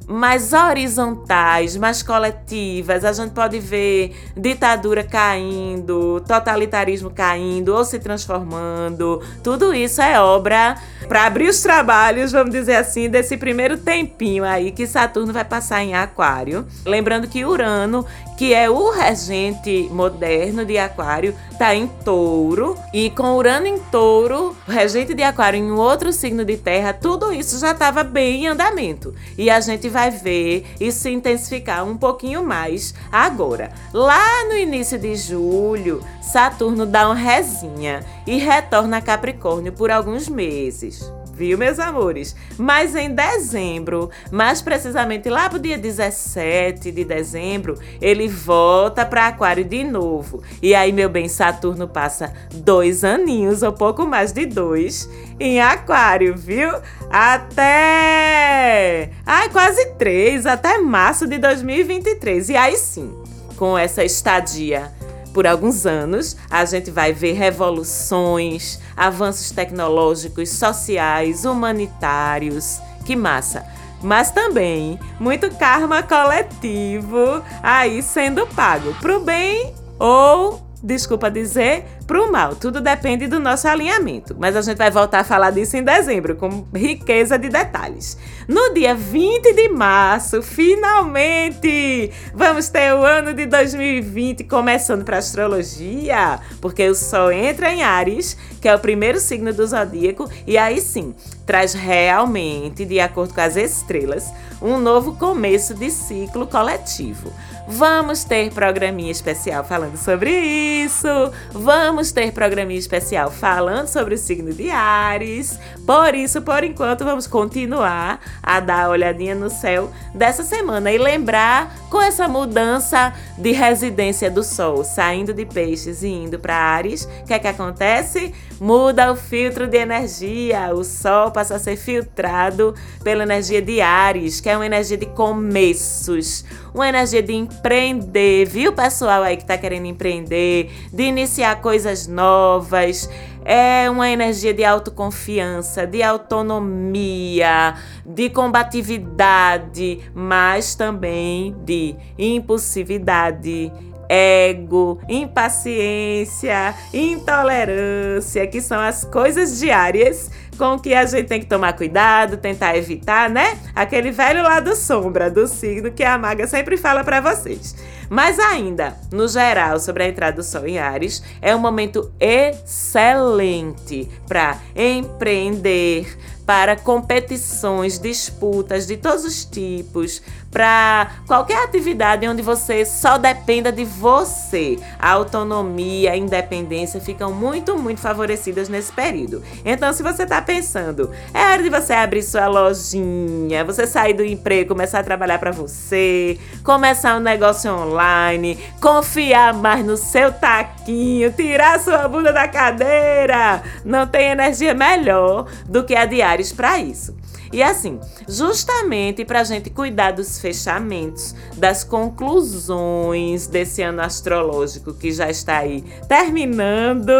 mais 0.09 0.53
horizontais, 0.53 1.77
mais 1.77 2.01
coletivas. 2.01 3.05
A 3.05 3.13
gente 3.13 3.31
pode 3.31 3.59
ver 3.59 4.15
ditadura 4.35 5.03
caindo, 5.03 6.19
totalitarismo 6.27 7.11
caindo 7.11 7.75
ou 7.75 7.85
se 7.85 7.99
transformando. 7.99 9.21
Tudo 9.43 9.71
isso 9.73 10.01
é 10.01 10.19
obra 10.19 10.75
para 11.07 11.25
abrir 11.25 11.47
os 11.47 11.61
trabalhos, 11.61 12.31
vamos 12.31 12.51
dizer 12.51 12.75
assim, 12.75 13.07
desse 13.07 13.37
primeiro 13.37 13.77
tempinho 13.77 14.43
aí 14.43 14.71
que 14.71 14.87
Saturno 14.87 15.31
vai 15.31 15.45
passar 15.45 15.83
em 15.83 15.93
Aquário. 15.93 16.65
Lembrando 16.85 17.27
que 17.27 17.45
Urano 17.45 18.05
que 18.39 18.53
é 18.53 18.69
o 18.69 18.89
regente 18.89 19.89
moderno 19.91 20.63
de 20.63 20.77
Aquário, 20.77 21.35
está 21.51 21.75
em 21.75 21.87
Touro. 21.87 22.77
E 22.93 23.09
com 23.09 23.35
Urano 23.35 23.67
em 23.67 23.77
Touro, 23.77 24.55
regente 24.65 25.13
de 25.13 25.21
Aquário 25.21 25.59
em 25.59 25.71
outro 25.71 26.13
signo 26.13 26.45
de 26.45 26.55
Terra, 26.55 26.93
tudo 26.93 27.33
isso 27.33 27.59
já 27.59 27.71
estava 27.71 28.01
bem 28.01 28.45
em 28.45 28.47
andamento. 28.47 29.13
E 29.37 29.49
a 29.49 29.59
gente 29.59 29.89
vai 29.89 29.98
ver 30.07 30.65
isso 30.79 30.99
se 30.99 31.09
intensificar 31.09 31.85
um 31.85 31.97
pouquinho 31.97 32.43
mais 32.43 32.93
agora. 33.11 33.71
Lá 33.91 34.45
no 34.45 34.55
início 34.55 34.97
de 34.97 35.15
julho, 35.15 36.01
Saturno 36.21 36.85
dá 36.85 37.07
uma 37.07 37.15
resinha 37.15 38.05
e 38.25 38.37
retorna 38.37 38.97
a 38.97 39.01
Capricórnio 39.01 39.73
por 39.73 39.91
alguns 39.91 40.29
meses 40.29 41.11
viu, 41.39 41.57
meus 41.57 41.79
amores? 41.79 42.35
Mas 42.57 42.95
em 42.95 43.15
dezembro, 43.15 44.09
mais 44.29 44.61
precisamente 44.61 45.29
lá 45.29 45.49
pro 45.49 45.57
dia 45.57 45.77
17 45.77 46.91
de 46.91 47.05
dezembro, 47.05 47.79
ele 48.01 48.27
volta 48.27 49.05
para 49.05 49.27
Aquário 49.27 49.63
de 49.63 49.85
novo. 49.85 50.43
E 50.61 50.75
aí, 50.75 50.91
meu 50.91 51.07
bem, 51.07 51.29
Saturno 51.29 51.87
passa 51.87 52.33
dois 52.53 53.05
aninhos, 53.05 53.63
ou 53.63 53.71
pouco 53.71 54.05
mais 54.05 54.33
de 54.33 54.45
dois, 54.45 55.09
em 55.39 55.61
Aquário, 55.61 56.35
viu? 56.35 56.71
Até. 57.09 59.11
Ai, 59.25 59.49
quase 59.49 59.93
três, 59.93 60.45
até 60.45 60.77
março 60.77 61.25
de 61.25 61.37
2023. 61.37 62.49
E 62.49 62.57
aí 62.57 62.75
sim, 62.75 63.15
com 63.55 63.77
essa 63.77 64.03
estadia 64.03 64.91
por 65.33 65.47
alguns 65.47 65.85
anos, 65.85 66.35
a 66.49 66.65
gente 66.65 66.91
vai 66.91 67.13
ver 67.13 67.33
revoluções, 67.33 68.79
avanços 68.95 69.51
tecnológicos, 69.51 70.49
sociais, 70.49 71.45
humanitários. 71.45 72.79
Que 73.05 73.15
massa! 73.15 73.65
Mas 74.01 74.31
também 74.31 74.99
muito 75.19 75.49
karma 75.55 76.01
coletivo 76.01 77.43
aí 77.61 78.01
sendo 78.01 78.47
pago 78.47 78.93
pro 79.01 79.19
bem 79.19 79.73
ou 79.99 80.68
desculpa 80.81 81.29
dizer, 81.29 81.85
para 82.07 82.21
o 82.21 82.31
mal. 82.31 82.55
Tudo 82.55 82.81
depende 82.81 83.27
do 83.27 83.39
nosso 83.39 83.67
alinhamento. 83.67 84.35
Mas 84.39 84.55
a 84.55 84.61
gente 84.61 84.77
vai 84.77 84.89
voltar 84.89 85.19
a 85.19 85.23
falar 85.23 85.51
disso 85.51 85.77
em 85.77 85.83
dezembro, 85.83 86.35
com 86.35 86.65
riqueza 86.73 87.37
de 87.37 87.49
detalhes. 87.49 88.17
No 88.47 88.73
dia 88.73 88.95
20 88.95 89.53
de 89.53 89.69
março, 89.69 90.41
finalmente, 90.41 92.11
vamos 92.33 92.69
ter 92.69 92.93
o 92.93 93.03
ano 93.03 93.33
de 93.33 93.45
2020 93.45 94.43
começando 94.45 95.03
para 95.03 95.17
astrologia, 95.17 96.39
porque 96.61 96.87
o 96.87 96.95
Sol 96.95 97.31
entra 97.31 97.71
em 97.71 97.83
Ares, 97.83 98.35
que 98.61 98.67
é 98.67 98.75
o 98.75 98.79
primeiro 98.79 99.19
signo 99.19 99.53
do 99.53 99.67
zodíaco, 99.67 100.29
e 100.47 100.57
aí 100.57 100.81
sim, 100.81 101.13
traz 101.45 101.73
realmente, 101.73 102.85
de 102.85 102.99
acordo 102.99 103.33
com 103.33 103.41
as 103.41 103.55
estrelas, 103.55 104.31
um 104.61 104.77
novo 104.77 105.15
começo 105.15 105.73
de 105.73 105.89
ciclo 105.89 106.47
coletivo. 106.47 107.31
Vamos 107.71 108.23
ter 108.23 108.51
programinha 108.51 109.11
especial 109.11 109.63
falando 109.63 109.95
sobre 109.95 110.31
isso. 110.31 111.07
Vamos 111.51 112.11
ter 112.11 112.31
programinha 112.31 112.79
especial 112.79 113.29
falando 113.29 113.85
sobre 113.85 114.15
o 114.15 114.17
signo 114.17 114.51
de 114.51 114.71
Ares. 114.71 115.59
Por 115.85 116.15
isso, 116.15 116.41
por 116.41 116.63
enquanto, 116.63 117.05
vamos 117.05 117.27
continuar 117.27 118.19
a 118.41 118.59
dar 118.59 118.87
uma 118.87 118.93
olhadinha 118.93 119.35
no 119.35 119.51
céu 119.51 119.91
dessa 120.15 120.41
semana 120.41 120.91
e 120.91 120.97
lembrar 120.97 121.71
com 121.91 122.01
essa 122.01 122.27
mudança 122.27 123.13
de 123.37 123.51
residência 123.51 124.31
do 124.31 124.43
Sol, 124.43 124.83
saindo 124.83 125.31
de 125.31 125.45
Peixes 125.45 126.01
e 126.01 126.07
indo 126.07 126.39
para 126.39 126.55
Ares, 126.55 127.07
o 127.21 127.25
que 127.25 127.33
é 127.33 127.39
que 127.39 127.47
acontece? 127.47 128.33
Muda 128.59 129.11
o 129.11 129.15
filtro 129.15 129.67
de 129.67 129.77
energia. 129.77 130.73
O 130.73 130.83
Sol 130.83 131.29
passa 131.31 131.55
a 131.55 131.59
ser 131.59 131.77
filtrado 131.77 132.73
pela 133.03 133.23
energia 133.23 133.61
de 133.61 133.79
Ares, 133.79 134.41
que 134.41 134.49
é 134.49 134.55
uma 134.55 134.65
energia 134.65 134.97
de 134.97 135.05
começos, 135.05 136.43
uma 136.73 136.87
energia 136.87 137.21
de 137.21 137.33
empreender, 137.33 138.45
viu, 138.45 138.73
pessoal 138.73 139.23
aí 139.23 139.37
que 139.37 139.45
tá 139.45 139.57
querendo 139.57 139.85
empreender, 139.85 140.71
de 140.93 141.03
iniciar 141.03 141.61
coisas 141.61 142.07
novas. 142.07 143.09
É 143.43 143.89
uma 143.89 144.09
energia 144.09 144.53
de 144.53 144.63
autoconfiança, 144.63 145.87
de 145.87 146.03
autonomia, 146.03 147.75
de 148.05 148.29
combatividade, 148.29 149.99
mas 150.13 150.75
também 150.75 151.55
de 151.63 151.95
impulsividade, 152.17 153.71
ego, 154.07 154.99
impaciência, 155.07 156.75
intolerância, 156.93 158.45
que 158.45 158.61
são 158.61 158.79
as 158.79 159.03
coisas 159.05 159.59
diárias 159.59 160.29
com 160.59 160.77
que 160.77 160.93
a 160.93 161.05
gente 161.05 161.27
tem 161.27 161.39
que 161.39 161.45
tomar 161.45 161.71
cuidado, 161.71 162.35
tentar 162.35 162.75
evitar, 162.75 163.29
né? 163.29 163.57
Aquele 163.73 164.11
velho 164.11 164.43
lado 164.43 164.75
sombra 164.75 165.31
do 165.31 165.47
signo 165.47 165.89
que 165.89 166.03
a 166.03 166.17
maga 166.17 166.45
sempre 166.45 166.75
fala 166.75 167.01
para 167.01 167.21
vocês. 167.21 167.77
Mas 168.09 168.37
ainda, 168.37 168.97
no 169.11 169.27
geral, 169.27 169.79
sobre 169.79 170.03
a 170.03 170.07
entrada 170.09 170.35
do 170.35 170.43
Sol 170.43 170.67
em 170.67 170.77
Ares, 170.77 171.23
é 171.41 171.55
um 171.55 171.59
momento 171.59 172.11
excelente 172.19 174.09
para 174.27 174.57
empreender, 174.75 176.17
para 176.49 176.75
competições, 176.75 177.99
disputas 177.99 178.87
de 178.87 178.97
todos 178.97 179.23
os 179.23 179.45
tipos, 179.45 180.19
para 180.49 181.11
qualquer 181.27 181.63
atividade 181.63 182.27
onde 182.27 182.41
você 182.41 182.83
só 182.85 183.19
dependa 183.19 183.71
de 183.71 183.85
você. 183.85 184.79
A 184.97 185.11
autonomia, 185.11 186.11
a 186.11 186.17
independência 186.17 186.99
ficam 186.99 187.31
muito, 187.31 187.77
muito 187.77 188.01
favorecidas 188.01 188.67
nesse 188.67 188.91
período. 188.91 189.43
Então, 189.63 189.93
se 189.93 190.01
você 190.01 190.23
está 190.23 190.41
pensando, 190.41 191.11
é 191.35 191.51
hora 191.51 191.61
de 191.61 191.69
você 191.69 191.93
abrir 191.93 192.23
sua 192.23 192.47
lojinha, 192.47 193.63
você 193.63 193.85
sair 193.85 194.13
do 194.13 194.25
emprego, 194.25 194.69
começar 194.69 195.01
a 195.01 195.03
trabalhar 195.03 195.37
para 195.37 195.51
você, 195.51 196.39
começar 196.63 197.15
um 197.15 197.19
negócio 197.19 197.71
online, 197.71 198.57
confiar 198.81 199.53
mais 199.53 199.85
no 199.85 199.97
seu 199.97 200.31
taquinho, 200.31 201.31
tirar 201.31 201.79
sua 201.79 202.07
bunda 202.07 202.33
da 202.33 202.47
cadeira. 202.47 203.61
Não 203.85 204.07
tem 204.07 204.31
energia 204.31 204.73
melhor 204.73 205.45
do 205.65 205.83
que 205.83 205.93
a 205.93 206.05
Diários 206.39 206.53
para 206.53 206.79
isso. 206.79 207.15
E 207.51 207.61
assim, 207.61 207.99
justamente 208.27 209.25
para 209.25 209.41
a 209.41 209.43
gente 209.43 209.69
cuidar 209.69 210.11
dos 210.11 210.39
fechamentos, 210.39 211.35
das 211.57 211.83
conclusões 211.83 213.47
desse 213.47 213.81
ano 213.81 214.01
astrológico 214.01 214.93
que 214.93 215.11
já 215.11 215.29
está 215.29 215.57
aí 215.59 215.83
terminando, 216.07 217.11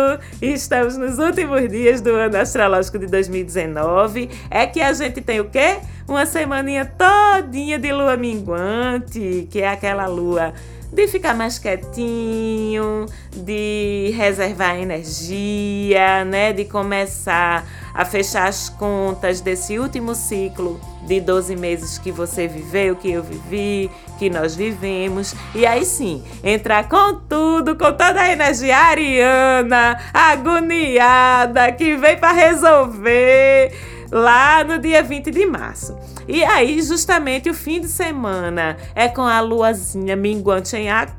e 0.41 0.53
estamos 0.53 0.97
nos 0.97 1.17
últimos 1.17 1.67
dias 1.69 2.01
do 2.01 2.11
ano 2.11 2.37
astrológico 2.37 2.97
de 2.97 3.07
2019, 3.07 4.29
é 4.49 4.65
que 4.65 4.81
a 4.81 4.93
gente 4.93 5.21
tem 5.21 5.39
o 5.39 5.49
quê? 5.49 5.79
Uma 6.07 6.25
semaninha 6.25 6.85
todinha 6.85 7.77
de 7.77 7.91
lua 7.91 8.15
minguante, 8.17 9.47
que 9.51 9.61
é 9.61 9.67
aquela 9.67 10.07
lua 10.07 10.53
de 10.91 11.07
ficar 11.07 11.35
mais 11.35 11.59
quietinho, 11.59 13.05
de 13.31 14.11
reservar 14.15 14.75
energia, 14.75 16.25
né, 16.25 16.51
de 16.51 16.65
começar 16.65 17.63
a 17.93 18.05
fechar 18.05 18.47
as 18.47 18.69
contas 18.69 19.41
desse 19.41 19.77
último 19.79 20.15
ciclo 20.15 20.79
de 21.05 21.19
12 21.19 21.55
meses 21.55 21.97
que 21.97 22.11
você 22.11 22.47
viveu, 22.47 22.95
que 22.95 23.11
eu 23.11 23.23
vivi, 23.23 23.89
que 24.17 24.29
nós 24.29 24.55
vivemos. 24.55 25.33
E 25.55 25.65
aí 25.65 25.85
sim, 25.85 26.23
entrar 26.43 26.87
com 26.87 27.15
tudo, 27.15 27.75
com 27.75 27.91
toda 27.91 28.21
a 28.21 28.31
energia 28.31 28.77
ariana, 28.77 29.99
agoniada, 30.13 31.71
que 31.71 31.95
vem 31.95 32.17
para 32.17 32.31
resolver 32.31 33.73
lá 34.11 34.63
no 34.63 34.79
dia 34.79 35.03
20 35.03 35.31
de 35.31 35.45
março. 35.45 35.97
E 36.27 36.43
aí, 36.43 36.81
justamente 36.81 37.49
o 37.49 37.53
fim 37.53 37.81
de 37.81 37.87
semana 37.87 38.77
é 38.93 39.07
com 39.07 39.21
a 39.21 39.39
luazinha 39.39 40.15
minguante 40.15 40.75
em 40.75 40.89
aquário, 40.89 41.18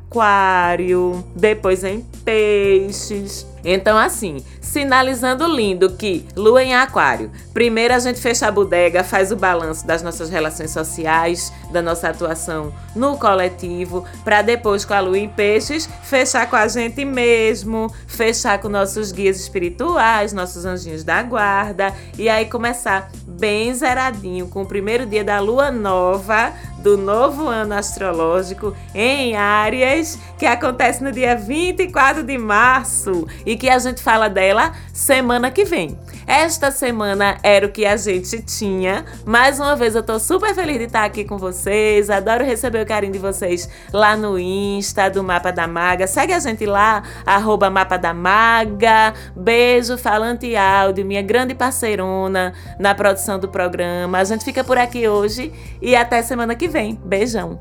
depois 1.37 1.85
em 1.85 2.05
peixes. 2.25 3.47
Então, 3.65 3.99
assim, 3.99 4.43
sinalizando 4.61 5.47
lindo 5.47 5.91
que 5.91 6.25
lua 6.37 6.63
em 6.63 6.75
aquário. 6.75 7.31
Primeiro 7.53 7.93
a 7.93 7.99
gente 7.99 8.21
fecha 8.21 8.47
a 8.47 8.51
bodega, 8.51 9.05
faz 9.05 9.31
o 9.33 9.37
balanço 9.37 9.87
das 9.87 10.03
nossas 10.03 10.31
relações 10.31 10.71
sociais, 10.71 11.53
da 11.71 11.83
nossa 11.83 12.09
atuação 12.09 12.73
no 12.95 13.19
coletivo, 13.19 14.05
para 14.25 14.43
depois 14.43 14.85
com 14.85 14.95
a 14.95 15.01
lua 15.01 15.19
em 15.19 15.29
peixes 15.29 15.89
fechar 16.03 16.49
com 16.49 16.57
a 16.57 16.67
gente 16.69 17.05
mesmo, 17.05 17.93
fechar 18.07 18.59
com 18.61 18.69
nossos 18.69 19.13
guias 19.13 19.39
espirituais, 19.39 20.33
nossos 20.33 20.65
anjinhos 20.65 21.05
da 21.05 21.23
guarda 21.23 21.93
e 22.19 22.29
aí 22.29 22.47
começar 22.47 23.11
bem 23.27 23.73
zeradinho 23.75 24.47
com 24.49 24.63
o 24.63 24.67
primeiro 24.67 25.07
dia 25.07 25.25
da 25.25 25.41
lua 25.41 25.71
nova 25.71 26.53
do 26.81 26.97
novo 26.97 27.47
ano 27.47 27.75
astrológico 27.75 28.75
em 28.95 29.37
Áries, 29.37 30.19
que 30.39 30.47
acontece 30.47 31.03
no 31.05 31.13
dia 31.13 31.37
24 31.37 32.23
de 32.23 32.39
março 32.39 33.27
e 33.45 33.57
que 33.57 33.69
a 33.69 33.79
gente 33.79 34.03
fala 34.03 34.29
dela 34.29 34.73
semana 34.93 35.51
que 35.51 35.65
vem. 35.65 35.99
Esta 36.27 36.71
semana 36.71 37.39
era 37.43 37.67
o 37.67 37.71
que 37.71 37.85
a 37.85 37.97
gente 37.97 38.41
tinha. 38.43 39.05
Mais 39.27 39.59
uma 39.59 39.75
vez 39.75 39.97
eu 39.97 40.03
tô 40.03 40.19
super 40.21 40.55
feliz 40.55 40.79
de 40.79 40.85
estar 40.85 41.05
aqui 41.05 41.25
com 41.25 41.37
vocês. 41.37 42.09
Adoro 42.09 42.45
receber 42.45 42.83
o 42.83 42.87
carinho 42.87 43.13
de 43.13 43.19
vocês 43.19 43.69
lá 43.93 44.17
no 44.17 44.39
Insta 44.39 45.11
do 45.11 45.25
Mapa 45.25 45.51
da 45.51 45.67
Maga. 45.67 46.07
Segue 46.07 46.33
a 46.33 46.39
gente 46.39 46.65
lá, 46.67 47.03
arroba 47.27 47.69
Mapa 47.69 47.97
da 47.97 48.15
Maga. 48.15 49.13
Beijo, 49.35 49.99
Falante 49.99 50.55
Áudio, 50.55 51.05
minha 51.05 51.21
grande 51.21 51.53
parceirona 51.53 52.53
na 52.79 52.95
produção 52.95 53.39
do 53.39 53.49
programa. 53.49 54.19
A 54.19 54.25
gente 54.25 54.45
fica 54.45 54.63
por 54.63 54.79
aqui 54.79 55.09
hoje 55.09 55.53
e 55.83 55.97
até 55.97 56.23
semana 56.23 56.55
que 56.55 56.69
vem. 56.71 56.95
Beijão! 57.05 57.61